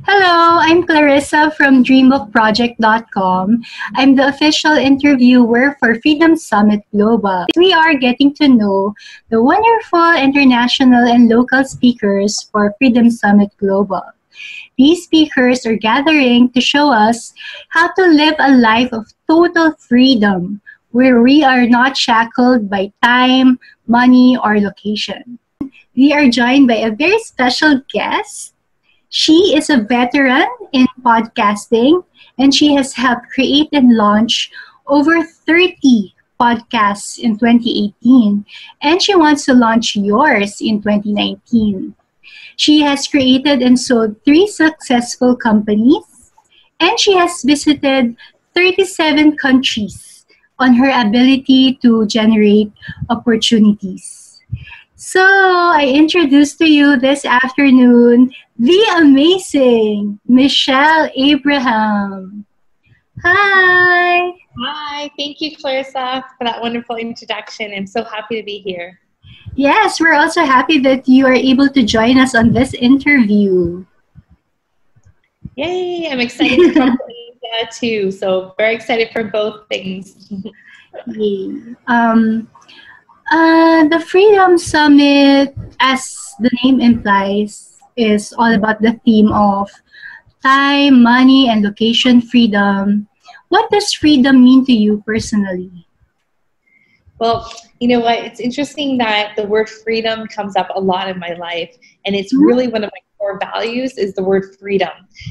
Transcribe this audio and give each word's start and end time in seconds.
Hello, 0.00 0.56
I'm 0.58 0.86
Clarissa 0.86 1.50
from 1.50 1.84
dreambookproject.com. 1.84 3.62
I'm 3.94 4.16
the 4.16 4.28
official 4.28 4.72
interviewer 4.72 5.76
for 5.78 6.00
Freedom 6.00 6.34
Summit 6.34 6.80
Global. 6.92 7.44
We 7.58 7.74
are 7.74 7.92
getting 7.94 8.32
to 8.36 8.48
know 8.48 8.94
the 9.28 9.42
wonderful 9.42 10.14
international 10.14 11.04
and 11.06 11.28
local 11.28 11.62
speakers 11.64 12.48
for 12.50 12.74
Freedom 12.78 13.10
Summit 13.10 13.50
Global. 13.58 14.02
These 14.78 15.04
speakers 15.04 15.66
are 15.66 15.76
gathering 15.76 16.50
to 16.52 16.60
show 16.62 16.90
us 16.90 17.34
how 17.68 17.92
to 17.92 18.06
live 18.06 18.36
a 18.38 18.56
life 18.56 18.94
of 18.94 19.12
total 19.28 19.72
freedom 19.76 20.62
where 20.92 21.20
we 21.20 21.44
are 21.44 21.66
not 21.66 21.98
shackled 21.98 22.70
by 22.70 22.90
time, 23.02 23.58
money, 23.86 24.38
or 24.42 24.58
location. 24.58 25.38
We 25.94 26.14
are 26.14 26.30
joined 26.30 26.66
by 26.66 26.76
a 26.76 26.96
very 26.96 27.18
special 27.18 27.82
guest. 27.92 28.51
She 29.12 29.54
is 29.54 29.68
a 29.68 29.76
veteran 29.76 30.48
in 30.72 30.86
podcasting 31.02 32.02
and 32.38 32.54
she 32.54 32.72
has 32.76 32.94
helped 32.94 33.28
create 33.28 33.68
and 33.70 33.94
launch 33.94 34.50
over 34.86 35.22
30 35.22 36.14
podcasts 36.40 37.18
in 37.18 37.38
2018 37.38 38.46
and 38.80 39.02
she 39.02 39.14
wants 39.14 39.44
to 39.44 39.52
launch 39.52 39.96
yours 39.96 40.62
in 40.62 40.80
2019. 40.80 41.94
She 42.56 42.80
has 42.80 43.06
created 43.06 43.60
and 43.60 43.78
sold 43.78 44.16
three 44.24 44.46
successful 44.46 45.36
companies 45.36 46.32
and 46.80 46.98
she 46.98 47.12
has 47.12 47.42
visited 47.42 48.16
37 48.54 49.36
countries 49.36 50.24
on 50.58 50.72
her 50.76 50.88
ability 50.88 51.74
to 51.82 52.06
generate 52.06 52.72
opportunities. 53.10 54.21
So, 55.04 55.20
I 55.20 55.90
introduce 55.92 56.54
to 56.58 56.64
you 56.64 56.96
this 56.96 57.24
afternoon 57.24 58.32
the 58.56 58.80
amazing 58.98 60.20
Michelle 60.28 61.10
Abraham. 61.16 62.46
Hi. 63.24 64.30
Hi. 64.62 65.10
Thank 65.18 65.40
you, 65.40 65.56
Clarissa, 65.56 66.24
for 66.38 66.44
that 66.44 66.62
wonderful 66.62 66.94
introduction. 66.94 67.72
I'm 67.74 67.88
so 67.88 68.04
happy 68.04 68.38
to 68.38 68.44
be 68.44 68.58
here. 68.58 69.00
Yes, 69.56 69.98
we're 69.98 70.14
also 70.14 70.44
happy 70.44 70.78
that 70.78 71.08
you 71.08 71.26
are 71.26 71.34
able 71.34 71.68
to 71.68 71.82
join 71.82 72.16
us 72.16 72.36
on 72.36 72.52
this 72.52 72.72
interview. 72.72 73.84
Yay! 75.56 76.10
I'm 76.12 76.20
excited 76.20 76.74
to 76.74 76.96
yeah, 77.42 77.68
too. 77.72 78.12
So 78.12 78.54
very 78.56 78.76
excited 78.76 79.10
for 79.12 79.24
both 79.24 79.66
things. 79.68 80.30
um, 81.88 82.48
uh, 83.32 83.88
the 83.88 83.98
Freedom 83.98 84.58
Summit, 84.58 85.56
as 85.80 86.34
the 86.38 86.50
name 86.62 86.80
implies, 86.80 87.80
is 87.96 88.32
all 88.36 88.52
about 88.52 88.80
the 88.82 89.00
theme 89.04 89.32
of 89.32 89.70
time, 90.42 91.02
money, 91.02 91.48
and 91.48 91.64
location 91.64 92.20
freedom. 92.20 93.08
What 93.48 93.70
does 93.70 93.92
freedom 93.92 94.44
mean 94.44 94.64
to 94.66 94.72
you 94.72 95.02
personally? 95.06 95.86
Well, 97.18 97.50
you 97.80 97.88
know 97.88 98.00
what? 98.00 98.18
It's 98.18 98.40
interesting 98.40 98.98
that 98.98 99.32
the 99.36 99.46
word 99.46 99.68
freedom 99.68 100.26
comes 100.28 100.56
up 100.56 100.68
a 100.74 100.80
lot 100.80 101.08
in 101.08 101.18
my 101.18 101.32
life, 101.32 101.74
and 102.04 102.14
it's 102.14 102.34
mm-hmm. 102.34 102.44
really 102.44 102.68
one 102.68 102.84
of 102.84 102.90
my 102.92 103.00
core 103.22 103.38
values 103.38 103.96
is 103.98 104.14
the 104.14 104.22
word 104.22 104.56
freedom. 104.58 104.90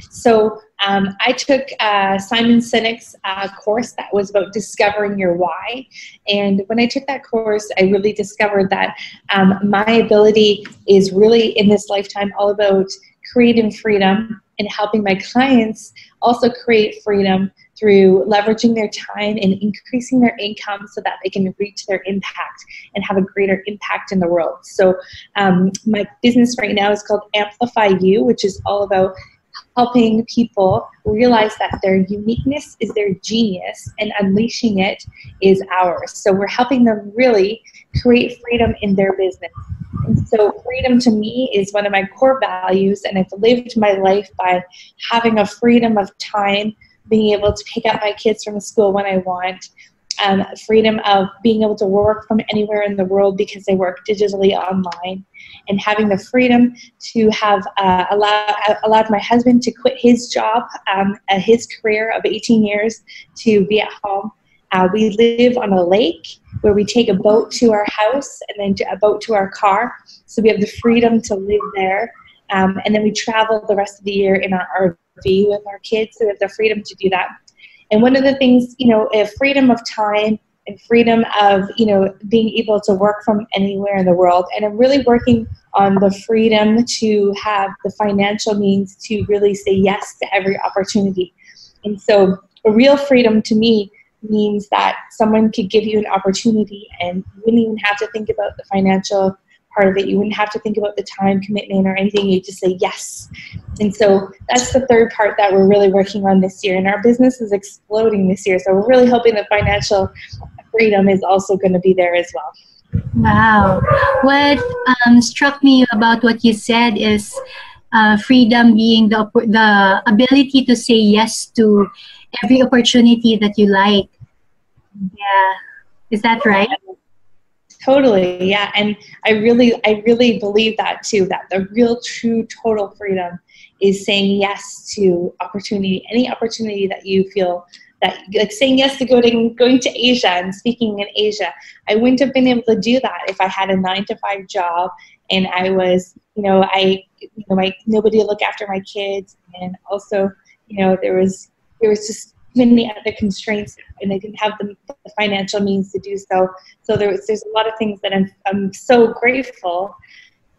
So 0.10 0.62
um, 0.86 1.10
I 1.20 1.34
took 1.34 1.64
uh, 1.82 2.18
Simon 2.18 2.60
Sinek's 2.60 3.16
uh, 3.26 3.50
course 3.50 3.92
that 3.98 4.14
was 4.14 4.30
about 4.30 4.54
discovering 4.54 5.20
your 5.20 5.34
why. 5.34 5.86
And 6.28 6.62
when 6.68 6.80
I 6.80 6.88
took 6.88 7.06
that 7.08 7.24
course, 7.26 7.70
I 7.78 7.84
really 7.84 8.14
discovered 8.14 8.70
that 8.70 8.98
um, 9.34 9.60
my 9.64 9.84
ability 10.06 10.66
is 10.88 11.12
really 11.12 11.48
in 11.60 11.68
this 11.68 11.90
lifetime 11.90 12.32
all 12.38 12.52
about 12.52 12.88
creating 13.34 13.72
freedom 13.72 14.42
and 14.58 14.70
helping 14.72 15.04
my 15.04 15.16
clients 15.16 15.92
also 16.22 16.50
create 16.50 17.04
freedom 17.04 17.52
through 17.82 18.24
leveraging 18.28 18.76
their 18.76 18.90
time 18.90 19.38
and 19.42 19.54
increasing 19.62 20.22
their 20.22 20.38
income 20.40 20.88
so 20.92 21.02
that 21.02 21.16
they 21.24 21.30
can 21.30 21.54
reach 21.58 21.88
their 21.88 22.04
impact 22.06 22.64
and 22.94 23.04
have 23.04 23.18
a 23.18 23.22
greater 23.22 23.64
impact 23.66 24.12
in 24.12 24.20
the 24.20 24.28
world. 24.28 24.60
So, 24.62 24.96
um, 25.36 25.72
my 25.86 26.06
business 26.22 26.56
right 26.60 26.76
now 26.76 26.92
is 26.92 27.02
called 27.02 27.24
Amplify 27.34 27.98
You, 28.00 28.24
which 28.24 28.46
is 28.46 28.62
all 28.66 28.84
about 28.84 29.16
helping 29.76 30.26
people 30.26 30.88
realize 31.06 31.56
that 31.58 31.80
their 31.82 31.98
uniqueness 31.98 32.78
is 32.80 32.94
their 32.94 33.14
genius 33.16 33.90
and 34.00 34.14
unleashing 34.20 34.80
it 34.80 35.04
is 35.42 35.64
ours. 35.74 36.14
So, 36.14 36.32
we're 36.32 36.48
helping 36.48 36.84
them 36.84 37.12
really 37.16 37.64
create 38.02 38.40
freedom 38.44 38.76
in 38.82 38.96
their 38.96 39.14
business. 39.14 39.52
And 40.06 40.28
so, 40.28 40.52
freedom 40.64 41.00
to 41.00 41.10
me 41.10 41.50
is 41.52 41.74
one 41.74 41.88
of 41.88 41.92
my 41.92 42.06
core 42.06 42.40
values, 42.40 43.02
and 43.06 43.18
I've 43.18 43.26
lived 43.40 43.76
my 43.76 43.94
life 43.94 44.30
by 44.38 44.64
having 45.10 45.40
a 45.40 45.48
freedom 45.48 45.98
of 45.98 46.16
time 46.20 46.76
being 47.12 47.38
able 47.38 47.54
to 47.54 47.64
pick 47.72 47.86
up 47.86 48.02
my 48.02 48.14
kids 48.14 48.44
from 48.44 48.60
school 48.60 48.92
when 48.92 49.06
I 49.06 49.18
want, 49.18 49.70
um, 50.24 50.44
freedom 50.66 51.00
of 51.06 51.28
being 51.44 51.62
able 51.64 51.76
to 51.76 51.86
work 51.86 52.28
from 52.28 52.42
anywhere 52.50 52.82
in 52.82 52.96
the 52.96 53.06
world 53.06 53.38
because 53.38 53.64
they 53.66 53.76
work 53.76 54.00
digitally 54.08 54.54
online, 54.54 55.24
and 55.68 55.80
having 55.80 56.10
the 56.10 56.18
freedom 56.18 56.74
to 57.14 57.30
have 57.30 57.66
uh, 57.78 58.06
allowed, 58.12 58.56
allowed 58.84 59.10
my 59.10 59.20
husband 59.20 59.62
to 59.64 59.72
quit 59.72 59.98
his 59.98 60.30
job, 60.30 60.64
um, 60.94 61.18
his 61.30 61.68
career 61.68 62.12
of 62.12 62.26
18 62.26 62.66
years, 62.66 63.04
to 63.38 63.66
be 63.68 63.82
at 63.82 63.90
home. 64.04 64.32
Uh, 64.72 64.88
we 64.94 65.10
live 65.12 65.58
on 65.58 65.74
a 65.74 65.84
lake 65.84 66.26
where 66.62 66.74
we 66.74 66.86
take 66.86 67.10
a 67.10 67.14
boat 67.14 67.52
to 67.52 67.74
our 67.74 67.86
house 67.90 68.40
and 68.48 68.78
then 68.78 68.88
a 68.90 68.96
boat 68.96 69.20
to 69.22 69.34
our 69.34 69.50
car. 69.50 69.94
So 70.28 70.42
we 70.42 70.48
have 70.48 70.62
the 70.62 70.72
freedom 70.82 71.22
to 71.24 71.36
live 71.36 71.62
there. 71.76 72.14
Um, 72.52 72.80
and 72.86 72.94
then 72.94 73.04
we 73.04 73.12
travel 73.12 73.64
the 73.68 73.76
rest 73.76 74.00
of 74.00 74.06
the 74.06 74.12
year 74.12 74.36
in 74.36 74.54
our 74.54 74.98
RV 75.18 75.50
with 75.50 75.62
our 75.68 75.80
kids, 75.80 76.18
so 76.18 76.26
we 76.26 76.30
have 76.30 76.40
the 76.40 76.50
freedom 76.50 76.82
to 76.84 76.96
do 76.96 77.10
that. 77.10 77.30
And 77.92 78.02
one 78.02 78.16
of 78.16 78.24
the 78.24 78.36
things, 78.36 78.76
you 78.78 78.88
know, 78.88 79.10
freedom 79.38 79.70
of 79.70 79.80
time 79.90 80.40
and 80.68 80.80
freedom 80.82 81.26
of, 81.40 81.70
you 81.78 81.86
know, 81.86 82.14
being 82.30 82.50
able 82.58 82.80
to 82.82 82.94
work 82.94 83.24
from 83.24 83.46
anywhere 83.54 83.98
in 83.98 84.06
the 84.06 84.14
world. 84.14 84.46
And 84.56 84.64
I'm 84.64 84.78
really 84.78 85.04
working 85.04 85.48
on 85.74 85.96
the 85.96 86.12
freedom 86.26 86.86
to 86.86 87.34
have 87.42 87.72
the 87.84 87.92
financial 87.92 88.56
means 88.56 88.96
to 89.08 89.24
really 89.28 89.56
say 89.56 89.74
yes 89.74 90.18
to 90.20 90.34
every 90.34 90.60
opportunity. 90.60 91.34
And 91.84 92.00
so, 92.00 92.38
a 92.64 92.72
real 92.72 92.96
freedom 92.96 93.42
to 93.42 93.56
me 93.56 93.92
means 94.22 94.70
that 94.70 94.98
someone 95.12 95.52
could 95.52 95.70
give 95.70 95.84
you 95.84 95.98
an 95.98 96.06
opportunity 96.06 96.88
and 97.00 97.24
you 97.36 97.42
wouldn't 97.44 97.62
even 97.62 97.78
have 97.78 97.98
to 97.98 98.08
think 98.08 98.30
about 98.30 98.56
the 98.56 98.64
financial 98.66 99.36
part 99.74 99.88
of 99.88 99.98
it. 99.98 100.08
You 100.08 100.18
wouldn't 100.18 100.36
have 100.36 100.52
to 100.52 100.60
think 100.60 100.78
about 100.78 100.96
the 100.96 101.04
time 101.04 101.42
commitment 101.42 101.88
or 101.88 101.96
anything. 101.96 102.30
You 102.30 102.42
just 102.42 102.60
say 102.60 102.78
yes. 102.80 103.30
And 103.80 103.94
so 103.94 104.30
that's 104.50 104.74
the 104.74 104.86
third 104.88 105.12
part 105.12 105.36
that 105.38 105.52
we're 105.52 105.68
really 105.68 105.92
working 105.92 106.26
on 106.26 106.42
this 106.42 106.64
year. 106.64 106.78
And 106.78 106.88
our 106.88 107.02
business 107.02 107.42
is 107.42 107.52
exploding 107.52 108.28
this 108.28 108.46
year. 108.46 108.60
So 108.60 108.74
we're 108.74 108.88
really 108.88 109.08
hoping 109.08 109.36
that 109.36 109.48
financial 109.50 110.12
freedom 110.72 111.10
is 111.10 111.24
also 111.24 111.58
going 111.58 111.74
to 111.74 111.80
be 111.80 111.94
there 111.94 112.16
as 112.16 112.32
well. 112.34 112.52
Wow. 113.16 113.82
What 114.22 114.60
um, 115.06 115.22
struck 115.22 115.64
me 115.64 115.86
about 115.92 116.24
what 116.24 116.44
you 116.44 116.54
said 116.54 116.98
is 116.98 117.34
uh, 117.94 118.18
freedom 118.18 118.76
being 118.76 119.10
the, 119.10 119.30
the 119.34 120.02
ability 120.08 120.66
to 120.66 120.76
say 120.76 120.96
yes 120.96 121.46
to 121.48 121.90
every 122.44 122.62
opportunity 122.62 123.38
that 123.38 123.58
you 123.58 123.68
like. 123.68 124.10
Yeah. 125.00 125.54
Is 126.10 126.22
that 126.22 126.46
right? 126.46 126.70
Totally, 127.84 128.50
yeah. 128.50 128.72
And 128.76 128.96
I 129.26 129.32
really, 129.32 129.74
I 129.86 130.04
really 130.06 130.38
believe 130.38 130.78
that 130.78 131.04
too, 131.04 131.26
that 131.26 131.46
the 131.50 131.68
real 131.72 132.00
true 132.02 132.46
total 132.46 132.90
freedom 132.92 133.40
is 133.82 134.06
saying 134.06 134.40
yes 134.40 134.94
to 134.96 135.34
opportunity, 135.40 136.06
any 136.12 136.30
opportunity 136.30 136.86
that 136.88 137.06
you 137.06 137.30
feel 137.32 137.66
that 138.02 138.20
like 138.34 138.52
saying 138.52 138.80
yes 138.80 138.98
to 138.98 139.06
going 139.06 139.56
going 139.56 139.80
to 139.80 139.90
Asia 139.90 140.30
and 140.30 140.54
speaking 140.54 141.00
in 141.00 141.08
Asia. 141.16 141.54
I 141.88 141.96
wouldn't 141.96 142.20
have 142.20 142.34
been 142.34 142.48
able 142.48 142.64
to 142.64 142.80
do 142.80 143.00
that 143.00 143.22
if 143.28 143.40
I 143.40 143.48
had 143.48 143.70
a 143.70 143.78
nine 143.78 144.06
to 144.06 144.16
five 144.18 144.48
job 144.48 144.92
and 145.30 145.48
I 145.48 145.70
was, 145.70 146.16
you 146.36 146.44
know, 146.44 146.64
I 146.64 147.04
you 147.20 147.30
know, 147.48 147.56
my 147.56 147.74
nobody 147.86 148.18
look 148.24 148.42
after 148.42 148.68
my 148.68 148.80
kids 148.82 149.38
and 149.60 149.76
also, 149.90 150.32
you 150.68 150.80
know, 150.80 150.98
there 151.02 151.16
was 151.16 151.52
there 151.80 151.90
was 151.90 152.08
just 152.08 152.36
many 152.56 152.92
other 152.92 153.16
constraints 153.18 153.78
and 154.02 154.12
I 154.12 154.18
didn't 154.18 154.40
have 154.40 154.54
the, 154.60 154.76
the, 154.88 154.96
financial 155.18 155.60
means 155.60 155.92
to 155.92 156.00
do 156.00 156.18
so. 156.18 156.50
So 156.84 156.96
there's 156.98 157.28
there's 157.28 157.44
a 157.44 157.50
lot 157.54 157.68
of 157.68 157.74
things 157.78 158.00
that 158.02 158.14
I'm, 158.14 158.32
I'm 158.46 158.74
so 158.74 159.14
grateful 159.14 159.96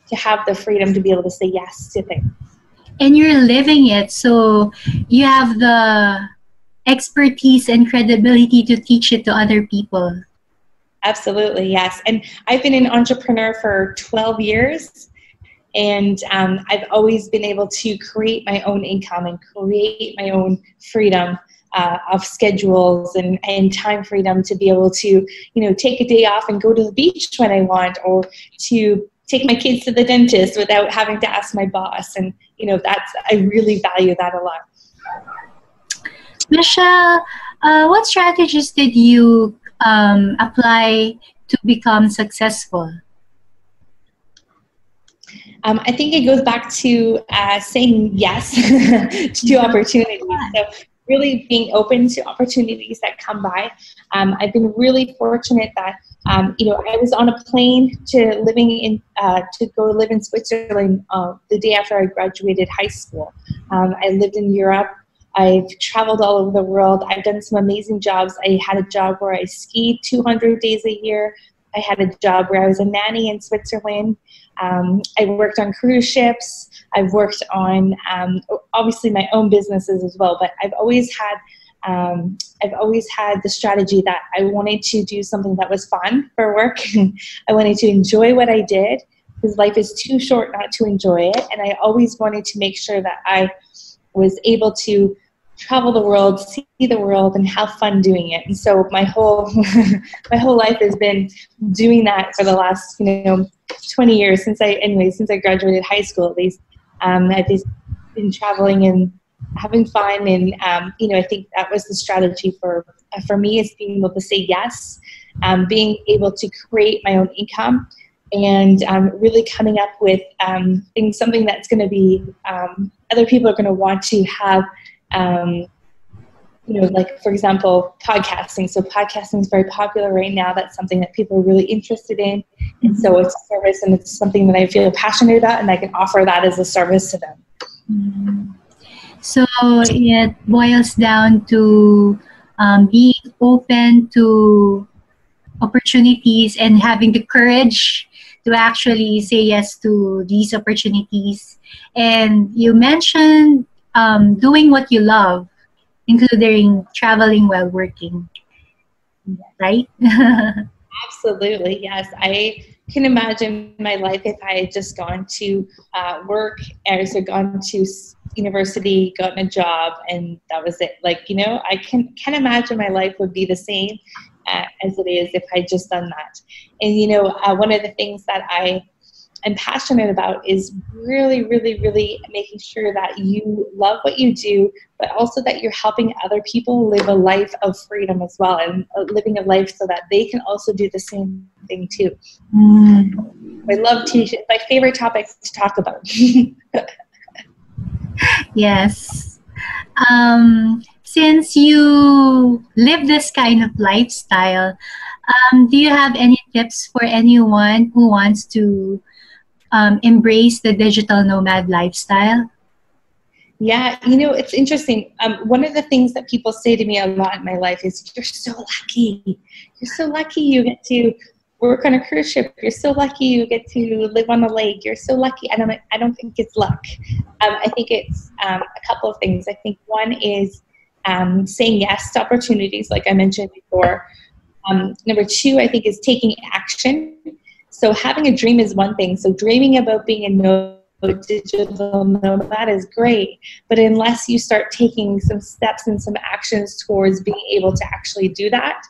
to 0.09 0.17
have 0.17 0.41
the 0.47 0.55
freedom 0.55 0.93
to 0.95 1.01
be 1.01 1.11
able 1.11 1.23
to 1.25 1.31
say 1.31 1.47
yes 1.47 1.93
to 1.93 2.03
things. 2.03 2.31
And 3.01 3.17
you're 3.17 3.41
living 3.41 3.87
it, 3.89 4.13
so 4.13 4.73
you 5.09 5.25
have 5.25 5.59
the 5.59 6.29
expertise 6.87 7.69
and 7.69 7.89
credibility 7.89 8.63
to 8.65 8.77
teach 8.77 9.13
it 9.13 9.25
to 9.25 9.33
other 9.33 9.67
people. 9.67 10.23
Absolutely, 11.05 11.71
yes. 11.71 12.01
And 12.07 12.25
I've 12.47 12.63
been 12.63 12.75
an 12.75 12.87
entrepreneur 12.87 13.55
for 13.55 13.95
12 13.99 14.41
years 14.41 15.11
and 15.75 16.23
um, 16.31 16.61
I've 16.69 16.85
always 16.91 17.29
been 17.29 17.45
able 17.45 17.67
to 17.67 17.97
create 17.99 18.45
my 18.45 18.63
own 18.63 18.85
income 18.85 19.27
and 19.27 19.39
create 19.41 20.15
my 20.19 20.31
own 20.31 20.63
freedom 20.93 21.39
uh, 21.75 21.99
of 22.13 22.25
schedules 22.25 23.15
and, 23.15 23.39
and 23.45 23.73
time 23.73 24.05
freedom 24.05 24.43
to 24.43 24.55
be 24.55 24.69
able 24.69 24.91
to, 24.91 25.09
you 25.09 25.63
know, 25.63 25.75
take 25.75 26.01
a 26.01 26.07
day 26.07 26.25
off 26.27 26.49
and 26.49 26.61
go 26.61 26.73
to 26.73 26.85
the 26.85 26.93
beach 26.93 27.31
when 27.39 27.51
I 27.51 27.63
want 27.63 27.99
or 28.05 28.25
to 28.69 29.09
take 29.29 29.47
my 29.47 29.55
kids 29.55 29.85
to 29.85 29.93
the 29.93 30.05
dentist 30.05 30.59
without 30.59 30.93
having 30.93 31.19
to 31.21 31.31
ask 31.31 31.55
my 31.55 31.67
boss. 31.67 32.17
And, 32.17 32.35
you 32.59 32.67
know, 32.67 32.79
that's, 32.83 33.13
I 33.31 33.37
really 33.37 33.81
value 33.81 34.15
that 34.19 34.35
a 34.35 34.43
lot. 34.43 34.61
Michelle, 36.51 37.25
uh, 37.63 37.87
what 37.87 38.07
strategies 38.07 38.73
did 38.73 38.95
you 38.95 39.59
um, 39.85 40.37
apply 40.39 41.19
to 41.49 41.59
become 41.65 42.11
successful? 42.11 42.93
Um, 45.65 45.81
I 45.87 45.93
think 45.93 46.13
it 46.13 46.23
goes 46.23 46.43
back 46.43 46.73
to 46.75 47.21
uh, 47.31 47.61
saying 47.61 48.11
yes 48.15 48.55
to 49.41 49.57
opportunities. 49.57 50.21
So 50.55 50.65
really 51.13 51.47
being 51.49 51.75
open 51.75 52.09
to 52.09 52.21
opportunities 52.33 52.99
that 53.01 53.19
come 53.19 53.43
by. 53.43 53.71
Um, 54.13 54.35
I've 54.41 54.53
been 54.53 54.73
really 54.85 55.15
fortunate 55.19 55.71
that 55.77 55.95
um, 56.31 56.55
you 56.59 56.67
know 56.69 56.77
I 56.93 56.97
was 56.97 57.13
on 57.13 57.29
a 57.29 57.37
plane 57.45 57.85
to 58.13 58.21
living 58.49 58.71
in 58.71 59.03
uh, 59.25 59.43
to 59.59 59.67
go 59.77 59.85
live 60.01 60.11
in 60.11 60.23
Switzerland 60.23 61.05
uh, 61.11 61.35
the 61.51 61.59
day 61.59 61.75
after 61.75 61.99
I 61.99 62.07
graduated 62.07 62.69
high 62.69 62.93
school. 63.01 63.33
Um, 63.71 63.95
I 64.03 64.09
lived 64.23 64.37
in 64.37 64.55
Europe. 64.55 64.91
I've 65.35 65.69
traveled 65.81 66.21
all 66.21 66.37
over 66.39 66.51
the 66.51 66.63
world. 66.63 67.05
I've 67.09 67.25
done 67.25 67.41
some 67.41 67.59
amazing 67.59 68.01
jobs. 68.01 68.35
I 68.47 68.59
had 68.67 68.77
a 68.77 68.87
job 68.97 69.17
where 69.21 69.33
I 69.33 69.45
skied 69.45 70.01
200 70.03 70.61
days 70.61 70.85
a 70.85 70.95
year. 71.03 71.35
I 71.75 71.81
had 71.81 72.01
a 72.01 72.09
job 72.27 72.47
where 72.51 72.63
I 72.65 72.69
was 72.69 72.81
a 72.81 72.85
nanny 72.85 73.31
in 73.31 73.41
Switzerland. 73.41 74.19
Um, 74.61 75.01
I 75.19 75.25
worked 75.25 75.59
on 75.59 75.73
cruise 75.73 76.07
ships. 76.07 76.69
I've 76.95 77.13
worked 77.13 77.43
on 77.53 77.95
um, 78.11 78.41
obviously 78.75 79.11
my 79.11 79.29
own 79.33 79.49
businesses 79.49 80.05
as 80.05 80.17
well, 80.19 80.37
but 80.41 80.53
I've 80.63 80.73
always 80.75 81.17
had 81.17 81.37
um, 81.85 82.39
I've 82.63 82.75
always 82.75 83.09
had 83.09 83.41
the 83.43 83.49
strategy 83.49 84.03
that 84.03 84.21
I 84.39 84.45
wanted 84.45 84.83
to 84.83 85.03
do 85.03 85.23
something 85.23 85.57
that 85.57 85.69
was 85.69 85.87
fun 85.87 86.31
for 86.37 86.55
work. 86.55 86.79
I 87.49 87.53
wanted 87.53 87.77
to 87.79 87.89
enjoy 87.89 88.35
what 88.35 88.49
I 88.49 88.61
did 88.61 89.01
because 89.35 89.59
life 89.59 89.77
is 89.77 89.93
too 89.95 90.21
short 90.21 90.53
not 90.53 90.71
to 90.73 90.85
enjoy 90.85 91.33
it, 91.35 91.45
and 91.51 91.61
I 91.61 91.77
always 91.83 92.19
wanted 92.19 92.45
to 92.47 92.59
make 92.59 92.79
sure 92.79 93.03
that 93.03 93.19
I 93.27 93.51
was 94.15 94.39
able 94.45 94.73
to 94.73 95.17
travel 95.59 95.93
the 95.93 96.01
world, 96.01 96.41
see 96.41 96.67
the 96.81 96.99
world, 96.99 97.35
and 97.35 97.47
have 97.49 97.73
fun 97.75 98.01
doing 98.01 98.31
it. 98.31 98.45
And 98.47 98.57
so 98.57 98.87
my 98.91 99.05
whole 99.05 99.51
my 100.31 100.37
whole 100.37 100.57
life 100.57 100.79
has 100.81 100.97
been 100.97 101.29
doing 101.73 102.05
that 102.05 102.35
for 102.37 102.45
the 102.45 102.55
last 102.55 103.01
you 103.01 103.25
know 103.25 103.49
20 103.95 104.17
years 104.17 104.45
since 104.45 104.61
I 104.61 104.73
anyway 104.75 105.11
since 105.11 105.31
I 105.31 105.39
graduated 105.39 105.83
high 105.85 106.03
school 106.03 106.29
at 106.29 106.37
least. 106.37 106.61
Um, 107.03 107.31
I've 107.31 107.47
been 108.15 108.31
traveling 108.33 108.87
and 108.87 109.13
having 109.57 109.87
fun, 109.87 110.29
and 110.29 110.55
um, 110.63 110.93
you 110.99 111.09
know 111.09 111.19
I 111.19 111.23
think 111.23 111.49
that 111.57 111.71
was 111.71 111.85
the 111.85 111.95
strategy 111.95 112.53
for 112.61 112.87
for 113.27 113.37
me 113.37 113.59
is 113.59 113.75
being 113.79 113.99
able 113.99 114.11
to 114.11 114.21
say 114.21 114.47
yes, 114.49 115.01
um, 115.43 115.67
being 115.69 115.99
able 116.09 116.33
to 116.33 116.49
create 116.71 117.03
my 117.05 117.17
own 117.17 117.29
income. 117.37 117.89
And 118.35 118.83
um, 118.85 119.11
really 119.21 119.45
coming 119.45 119.79
up 119.79 119.91
with 120.01 120.23
um, 120.41 120.87
things, 120.95 121.19
something 121.19 121.45
that's 121.45 121.69
going 121.69 121.81
to 121.81 121.89
be 121.89 122.25
um, 122.49 122.91
other 123.11 123.27
people 123.27 123.51
are 123.51 123.53
going 123.53 123.67
to 123.67 123.75
want 123.75 124.03
to 124.05 124.25
have 124.25 124.65
you 126.67 126.81
know, 126.81 126.89
like 126.89 127.21
for 127.23 127.33
example, 127.33 127.97
podcasting. 128.05 128.71
So 128.71 128.83
podcasting 128.83 129.41
is 129.41 129.49
very 129.49 129.65
popular 129.65 130.13
right 130.13 130.33
now. 130.33 130.53
That's 130.53 130.77
something 130.77 131.01
that 131.01 131.13
people 131.13 131.39
are 131.39 131.43
really 131.43 131.65
interested 131.65 132.21
in, 132.21 132.45
and 132.83 132.97
so 132.97 133.19
it's 133.19 133.35
a 133.35 133.55
service, 133.55 133.83
and 133.83 133.95
it's 133.95 134.17
something 134.17 134.47
that 134.47 134.57
I 134.57 134.67
feel 134.67 134.91
passionate 134.93 135.39
about, 135.39 135.61
and 135.61 135.71
I 135.71 135.77
can 135.77 135.93
offer 135.95 136.23
that 136.25 136.45
as 136.45 136.59
a 136.59 136.65
service 136.65 137.11
to 137.11 137.19
them. 137.19 137.45
Mm-hmm. 137.91 138.51
So 139.21 139.47
it 139.63 140.35
boils 140.49 140.95
down 140.95 141.45
to 141.47 142.19
um, 142.59 142.87
being 142.87 143.15
open 143.41 144.09
to 144.15 144.87
opportunities 145.61 146.57
and 146.57 146.79
having 146.79 147.13
the 147.13 147.23
courage 147.23 148.09
to 148.45 148.53
actually 148.53 149.21
say 149.21 149.41
yes 149.41 149.79
to 149.79 150.25
these 150.29 150.53
opportunities. 150.53 151.59
And 151.95 152.51
you 152.55 152.75
mentioned 152.75 153.67
um, 153.95 154.35
doing 154.35 154.71
what 154.71 154.91
you 154.91 155.01
love, 155.01 155.49
including 156.07 156.87
traveling 156.95 157.49
while 157.49 157.69
working, 157.69 158.29
right? 159.61 159.89
Absolutely, 161.07 161.83
yes. 161.83 162.09
I 162.19 162.65
can 162.91 163.05
imagine 163.05 163.75
my 163.79 163.97
life 163.97 164.23
if 164.25 164.37
I 164.43 164.55
had 164.61 164.73
just 164.73 164.97
gone 164.97 165.27
to 165.39 165.67
uh, 165.95 166.21
work 166.27 166.59
or 166.87 167.07
so 167.07 167.21
gone 167.21 167.61
to 167.71 167.87
university, 168.35 169.15
gotten 169.19 169.47
a 169.47 169.49
job, 169.49 169.95
and 170.09 170.39
that 170.51 170.65
was 170.65 170.81
it. 170.81 170.97
Like 171.03 171.29
you 171.29 171.37
know, 171.37 171.61
I 171.69 171.77
can 171.77 172.15
can 172.23 172.35
imagine 172.35 172.77
my 172.77 172.89
life 172.89 173.15
would 173.19 173.33
be 173.33 173.47
the 173.47 173.57
same 173.57 173.99
uh, 174.47 174.65
as 174.85 174.99
it 174.99 175.09
is 175.09 175.31
if 175.35 175.45
I 175.55 175.65
just 175.69 175.91
done 175.91 176.09
that. 176.09 176.41
And 176.81 176.95
you 176.99 177.09
know, 177.09 177.27
uh, 177.45 177.55
one 177.55 177.73
of 177.73 177.83
the 177.83 177.93
things 177.93 178.25
that 178.27 178.43
I 178.49 178.83
am 179.45 179.55
passionate 179.57 180.11
about 180.11 180.47
is 180.49 180.73
really, 180.95 181.45
really, 181.45 181.81
really 181.81 182.21
making 182.31 182.59
sure 182.59 182.93
that 182.95 183.19
you 183.19 183.69
love 183.75 183.99
what 184.03 184.19
you 184.19 184.35
do, 184.35 184.71
but 184.99 185.11
also 185.13 185.43
that 185.43 185.61
you're 185.63 185.73
helping 185.73 186.15
other 186.25 186.43
people 186.43 186.89
live 186.89 187.09
a 187.09 187.15
life 187.15 187.55
of 187.63 187.79
freedom 187.89 188.23
as 188.23 188.37
well 188.39 188.59
and 188.59 188.87
uh, 188.97 189.03
living 189.03 189.39
a 189.39 189.43
life 189.43 189.75
so 189.77 189.87
that 189.87 190.03
they 190.11 190.27
can 190.27 190.41
also 190.47 190.73
do 190.73 190.89
the 190.91 191.01
same 191.01 191.49
thing 191.69 191.89
too. 191.91 192.17
Mm. 192.55 193.65
I 193.71 193.75
love 193.75 194.07
teaching, 194.07 194.43
my 194.49 194.59
favorite 194.69 194.95
topic 194.95 195.27
to 195.43 195.53
talk 195.53 195.79
about. 195.79 196.01
yes. 198.55 199.41
Um, 200.11 200.83
since 201.03 201.55
you 201.57 202.65
live 202.77 203.07
this 203.07 203.31
kind 203.31 203.63
of 203.63 203.71
lifestyle, 203.79 204.77
um, 205.53 205.69
do 205.69 205.77
you 205.77 205.91
have 205.91 206.17
any 206.17 206.39
tips 206.53 206.87
for 206.87 207.05
anyone 207.05 207.93
who 207.95 208.09
wants 208.09 208.45
to 208.47 209.03
um, 209.73 209.99
embrace 210.03 210.61
the 210.61 210.73
digital 210.73 211.25
nomad 211.25 211.69
lifestyle? 211.69 212.51
Yeah, 213.59 213.97
you 214.07 214.17
know, 214.17 214.33
it's 214.33 214.55
interesting. 214.55 215.13
Um, 215.21 215.49
one 215.49 215.65
of 215.65 215.73
the 215.73 215.83
things 215.83 216.15
that 216.15 216.29
people 216.29 216.53
say 216.53 216.75
to 216.75 216.85
me 216.85 216.99
a 216.99 217.07
lot 217.07 217.37
in 217.37 217.45
my 217.45 217.57
life 217.57 217.85
is, 217.85 218.13
You're 218.17 218.25
so 218.25 218.53
lucky. 218.59 219.39
You're 219.79 219.95
so 219.95 220.07
lucky 220.07 220.41
you 220.41 220.65
get 220.65 220.83
to 220.85 221.15
work 221.61 221.85
on 221.85 221.95
a 221.95 222.05
cruise 222.09 222.31
ship. 222.31 222.53
You're 222.61 222.73
so 222.73 222.91
lucky 222.91 223.27
you 223.27 223.47
get 223.47 223.65
to 223.69 224.09
live 224.13 224.29
on 224.29 224.43
a 224.43 224.53
lake. 224.53 224.85
You're 224.85 224.97
so 224.97 225.15
lucky. 225.15 225.49
And 225.51 225.63
I 225.63 225.67
don't, 225.67 225.81
I 225.93 225.97
don't 225.97 226.15
think 226.15 226.35
it's 226.39 226.57
luck. 226.57 226.85
Um, 227.41 227.55
I 227.65 227.71
think 227.77 227.93
it's 227.93 228.33
um, 228.45 228.63
a 228.63 228.87
couple 228.87 229.13
of 229.13 229.17
things. 229.19 229.47
I 229.47 229.55
think 229.63 229.79
one 229.87 230.13
is 230.13 230.63
um, 231.05 231.47
saying 231.47 231.81
yes 231.81 232.13
to 232.13 232.21
opportunities, 232.21 232.91
like 232.91 233.05
I 233.07 233.13
mentioned 233.13 233.51
before. 233.55 234.09
Um, 234.69 234.95
number 235.07 235.25
two, 235.25 235.61
I 235.61 235.69
think, 235.69 235.87
is 235.87 236.01
taking 236.01 236.35
action. 236.53 237.17
So 237.83 237.93
having 237.93 238.29
a 238.29 238.37
dream 238.37 238.61
is 238.61 238.77
one 238.77 238.95
thing. 238.95 239.17
So 239.17 239.33
dreaming 239.33 239.77
about 239.77 240.07
being 240.07 240.47
a 240.47 240.79
digital 241.27 242.05
nomad 242.05 242.69
is 242.69 242.85
great, 242.85 243.41
but 243.69 243.77
unless 243.77 244.29
you 244.29 244.39
start 244.39 244.71
taking 244.71 245.19
some 245.19 245.41
steps 245.41 245.89
and 245.89 246.01
some 246.01 246.15
actions 246.23 246.77
towards 246.87 247.21
being 247.23 247.45
able 247.51 247.73
to 247.73 247.85
actually 247.87 248.29
do 248.29 248.49
that, 248.51 248.81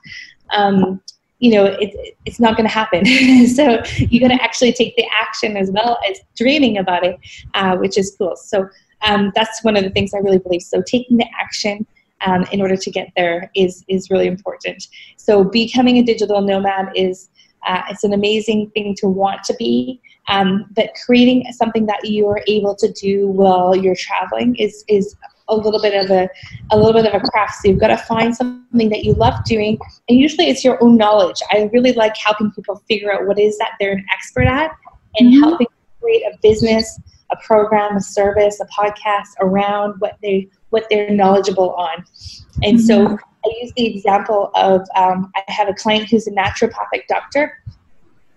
um, 0.51 1.01
you 1.39 1.53
know, 1.53 1.65
it, 1.65 2.19
it's 2.27 2.39
not 2.39 2.55
going 2.55 2.69
to 2.69 2.75
happen. 2.75 3.07
so 3.47 3.83
you 3.97 4.21
got 4.21 4.29
to 4.29 4.43
actually 4.43 4.75
take 4.75 4.95
the 4.97 5.07
action 5.19 5.57
as 5.57 5.71
well 5.71 5.99
as 6.07 6.21
dreaming 6.37 6.77
about 6.77 7.03
it, 7.03 7.19
uh, 7.55 7.75
which 7.79 7.97
is 7.97 8.15
cool. 8.19 8.37
So 8.37 8.69
um, 9.09 9.33
that's 9.35 9.65
one 9.65 9.75
of 9.75 9.85
the 9.85 9.91
things 9.91 10.13
I 10.13 10.19
really 10.19 10.39
believe. 10.39 10.61
So 10.61 10.83
taking 10.83 11.17
the 11.17 11.27
action. 11.41 11.87
Um, 12.25 12.45
in 12.53 12.61
order 12.61 12.77
to 12.77 12.89
get 12.89 13.09
there 13.17 13.51
is 13.57 13.85
is 13.89 14.09
really 14.09 14.29
important. 14.29 14.87
So 15.17 15.43
becoming 15.43 15.99
a 15.99 16.05
digital 16.05 16.41
nomad 16.41 16.93
is 16.95 17.31
uh, 17.67 17.83
it's 17.91 18.05
an 18.05 18.13
amazing 18.13 18.71
thing 18.71 18.95
to 18.99 19.09
want 19.09 19.43
to 19.45 19.55
be, 19.59 20.01
um, 20.29 20.67
but 20.75 20.91
creating 21.05 21.45
something 21.53 21.87
that 21.87 22.05
you 22.05 22.29
are 22.29 22.43
able 22.47 22.75
to 22.77 22.91
do 22.93 23.29
while 23.29 23.75
you're 23.75 23.97
traveling 23.97 24.55
is 24.57 24.85
is 24.89 25.17
a 25.49 25.57
little 25.57 25.81
bit 25.81 25.95
of 25.95 26.11
a 26.11 26.29
a 26.71 26.77
little 26.77 27.03
bit 27.03 27.13
of 27.13 27.23
a 27.23 27.25
craft. 27.25 27.55
So 27.57 27.69
you've 27.69 27.81
got 27.81 27.89
to 27.89 27.97
find 27.97 28.35
something 28.35 28.89
that 28.91 29.05
you 29.05 29.15
love 29.15 29.45
doing, 29.45 29.79
and 30.09 30.19
usually 30.19 30.49
it's 30.49 30.65
your 30.65 30.83
own 30.83 30.97
knowledge. 30.97 31.41
I 31.51 31.69
really 31.73 31.93
like 31.93 32.17
helping 32.17 32.51
people 32.53 32.83
figure 32.89 33.13
out 33.13 33.27
what 33.27 33.39
is 33.39 33.59
that 33.59 33.73
they're 33.79 33.93
an 33.93 34.05
expert 34.13 34.47
at, 34.47 34.73
and 35.19 35.33
mm-hmm. 35.33 35.43
helping 35.43 35.67
create 36.01 36.23
a 36.23 36.37
business, 36.43 37.01
a 37.31 37.37
program, 37.45 37.97
a 37.97 38.01
service, 38.01 38.61
a 38.61 38.67
podcast 38.67 39.29
around 39.41 39.95
what 39.99 40.17
they 40.23 40.49
what 40.71 40.87
they're 40.91 41.11
knowledgeable 41.11 41.75
on. 41.75 42.05
And 42.63 42.79
mm-hmm. 42.79 42.87
so 42.87 43.19
I 43.45 43.51
use 43.61 43.73
the 43.77 43.87
example 43.87 44.51
of 44.55 44.83
um, 44.95 45.31
I 45.37 45.43
have 45.49 45.69
a 45.69 45.75
client 45.75 46.09
who's 46.09 46.27
a 46.27 46.31
naturopathic 46.31 47.07
doctor, 47.09 47.63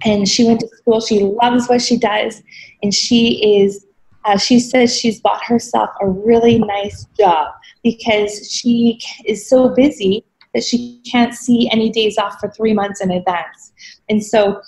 and 0.03 0.27
she 0.27 0.45
went 0.45 0.61
to 0.61 0.67
school. 0.67 1.01
She 1.01 1.19
loves 1.19 1.67
what 1.67 1.81
she 1.81 1.97
does, 1.97 2.41
and 2.81 2.93
she 2.93 3.59
is. 3.59 3.85
Uh, 4.25 4.37
she 4.37 4.59
says 4.59 4.95
she's 4.95 5.19
bought 5.21 5.43
herself 5.45 5.91
a 6.01 6.07
really 6.07 6.57
nice 6.57 7.05
job 7.17 7.53
because 7.83 8.51
she 8.51 8.99
is 9.25 9.47
so 9.47 9.69
busy 9.69 10.25
that 10.55 10.63
she 10.63 10.99
can't 11.05 11.35
see 11.35 11.69
any 11.71 11.91
days 11.91 12.17
off 12.17 12.39
for 12.39 12.49
three 12.49 12.73
months 12.73 13.01
in 13.01 13.11
advance. 13.11 13.71
And 14.09 14.25
so 14.25 14.61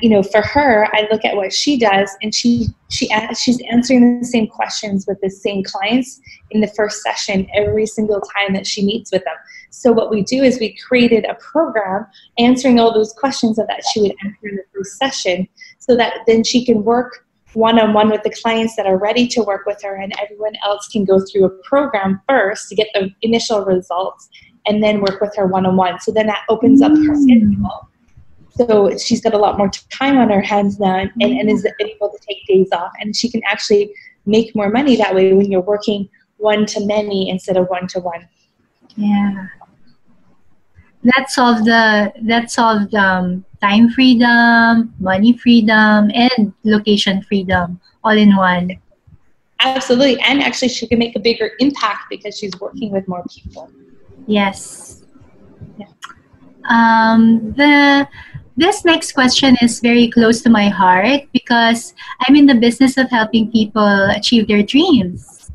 you 0.00 0.10
know, 0.10 0.22
for 0.22 0.42
her, 0.42 0.86
I 0.94 1.06
look 1.10 1.24
at 1.24 1.36
what 1.36 1.52
she 1.52 1.78
does, 1.78 2.10
and 2.22 2.34
she 2.34 2.68
she 2.88 3.08
she's 3.34 3.60
answering 3.70 4.20
the 4.20 4.26
same 4.26 4.46
questions 4.46 5.06
with 5.06 5.20
the 5.20 5.30
same 5.30 5.62
clients 5.62 6.20
in 6.50 6.60
the 6.60 6.66
first 6.68 7.02
session 7.02 7.48
every 7.54 7.86
single 7.86 8.20
time 8.20 8.52
that 8.54 8.66
she 8.66 8.84
meets 8.84 9.10
with 9.12 9.24
them. 9.24 9.36
So 9.70 9.92
what 9.92 10.10
we 10.10 10.22
do 10.22 10.42
is 10.42 10.58
we 10.58 10.76
created 10.76 11.24
a 11.24 11.34
program 11.34 12.06
answering 12.38 12.78
all 12.78 12.92
those 12.92 13.12
questions 13.12 13.56
that 13.56 13.82
she 13.92 14.00
would 14.02 14.14
answer 14.24 14.48
in 14.48 14.56
the 14.56 14.64
first 14.74 14.98
session, 14.98 15.48
so 15.78 15.96
that 15.96 16.14
then 16.26 16.44
she 16.44 16.64
can 16.64 16.84
work 16.84 17.26
one-on-one 17.54 18.10
with 18.10 18.22
the 18.22 18.30
clients 18.42 18.76
that 18.76 18.86
are 18.86 18.96
ready 18.96 19.26
to 19.26 19.42
work 19.42 19.66
with 19.66 19.82
her 19.82 19.96
and 19.96 20.12
everyone 20.22 20.52
else 20.64 20.86
can 20.86 21.04
go 21.04 21.18
through 21.18 21.44
a 21.44 21.50
program 21.64 22.20
first 22.28 22.68
to 22.68 22.76
get 22.76 22.86
the 22.94 23.10
initial 23.22 23.64
results 23.64 24.28
and 24.66 24.80
then 24.80 25.00
work 25.00 25.20
with 25.20 25.34
her 25.34 25.48
one-on-one. 25.48 25.98
So 25.98 26.12
then 26.12 26.28
that 26.28 26.44
opens 26.48 26.80
up 26.80 26.92
her 26.92 26.96
mm. 26.96 27.22
schedule 27.22 27.89
so 28.60 28.96
she's 28.98 29.20
got 29.20 29.34
a 29.34 29.38
lot 29.38 29.56
more 29.56 29.70
time 29.90 30.18
on 30.18 30.28
her 30.28 30.40
hands 30.40 30.78
now 30.78 30.96
and, 30.96 31.10
and 31.22 31.50
is 31.50 31.66
able 31.80 32.10
to 32.10 32.18
take 32.28 32.44
days 32.46 32.68
off 32.72 32.92
and 33.00 33.16
she 33.16 33.30
can 33.30 33.42
actually 33.44 33.92
make 34.26 34.54
more 34.54 34.70
money 34.70 34.96
that 34.96 35.14
way 35.14 35.32
when 35.32 35.50
you're 35.50 35.60
working 35.60 36.08
one 36.36 36.66
to 36.66 36.84
many 36.86 37.30
instead 37.30 37.56
of 37.56 37.66
one 37.68 37.86
to 37.86 38.00
one 38.00 38.28
yeah 38.96 39.46
that 41.02 41.30
solved 41.30 41.64
the 41.64 42.12
that 42.22 42.50
solved 42.50 42.94
um, 42.94 43.44
time 43.60 43.90
freedom, 43.90 44.94
money 44.98 45.32
freedom, 45.32 46.10
and 46.14 46.52
location 46.64 47.22
freedom 47.22 47.80
all 48.04 48.16
in 48.16 48.36
one. 48.36 48.78
Absolutely, 49.60 50.20
and 50.22 50.42
actually, 50.42 50.68
she 50.68 50.86
can 50.86 50.98
make 50.98 51.16
a 51.16 51.20
bigger 51.20 51.52
impact 51.58 52.04
because 52.10 52.38
she's 52.38 52.52
working 52.60 52.92
with 52.92 53.06
more 53.08 53.24
people. 53.28 53.70
Yes. 54.26 55.04
Yeah. 55.78 55.86
Um, 56.68 57.52
the 57.56 58.08
this 58.56 58.84
next 58.84 59.12
question 59.12 59.56
is 59.62 59.80
very 59.80 60.10
close 60.10 60.42
to 60.42 60.50
my 60.50 60.68
heart 60.68 61.22
because 61.32 61.94
I'm 62.26 62.36
in 62.36 62.46
the 62.46 62.54
business 62.54 62.96
of 62.96 63.10
helping 63.10 63.50
people 63.50 64.10
achieve 64.10 64.48
their 64.48 64.62
dreams. 64.62 65.50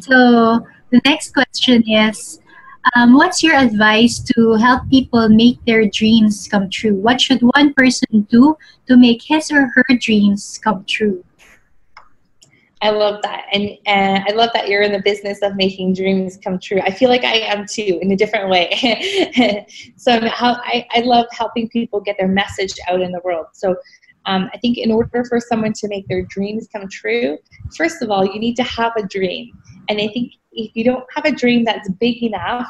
So 0.00 0.66
the 0.90 1.00
next 1.04 1.34
question 1.34 1.82
is 1.88 2.40
um, 2.94 3.14
what's 3.14 3.42
your 3.42 3.54
advice 3.54 4.18
to 4.34 4.54
help 4.54 4.88
people 4.88 5.28
make 5.28 5.58
their 5.66 5.86
dreams 5.88 6.48
come 6.48 6.70
true? 6.70 6.94
What 6.94 7.20
should 7.20 7.40
one 7.42 7.74
person 7.74 8.26
do 8.30 8.56
to 8.86 8.96
make 8.96 9.22
his 9.22 9.50
or 9.50 9.70
her 9.74 9.96
dreams 10.00 10.58
come 10.62 10.84
true? 10.86 11.24
I 12.80 12.90
love 12.90 13.22
that. 13.22 13.46
And 13.52 13.70
uh, 13.86 14.24
I 14.28 14.32
love 14.34 14.50
that 14.54 14.68
you're 14.68 14.82
in 14.82 14.92
the 14.92 15.02
business 15.02 15.40
of 15.42 15.56
making 15.56 15.94
dreams 15.94 16.38
come 16.42 16.58
true. 16.58 16.80
I 16.80 16.92
feel 16.92 17.08
like 17.08 17.24
I 17.24 17.38
am 17.38 17.66
too, 17.66 17.98
in 18.00 18.12
a 18.12 18.16
different 18.16 18.48
way. 18.50 19.66
so 19.96 20.12
I, 20.22 20.86
I 20.92 21.00
love 21.00 21.26
helping 21.32 21.68
people 21.68 22.00
get 22.00 22.16
their 22.18 22.28
message 22.28 22.74
out 22.88 23.00
in 23.00 23.10
the 23.10 23.20
world. 23.24 23.46
So 23.52 23.76
um, 24.26 24.48
I 24.54 24.58
think 24.58 24.78
in 24.78 24.92
order 24.92 25.24
for 25.24 25.40
someone 25.40 25.72
to 25.72 25.88
make 25.88 26.06
their 26.06 26.22
dreams 26.22 26.68
come 26.72 26.88
true, 26.88 27.38
first 27.76 28.02
of 28.02 28.10
all, 28.10 28.24
you 28.24 28.38
need 28.38 28.54
to 28.56 28.62
have 28.62 28.92
a 28.96 29.02
dream. 29.02 29.58
And 29.88 29.98
I 30.00 30.08
think 30.08 30.34
if 30.52 30.70
you 30.74 30.84
don't 30.84 31.04
have 31.14 31.24
a 31.24 31.32
dream 31.32 31.64
that's 31.64 31.88
big 31.92 32.22
enough 32.22 32.68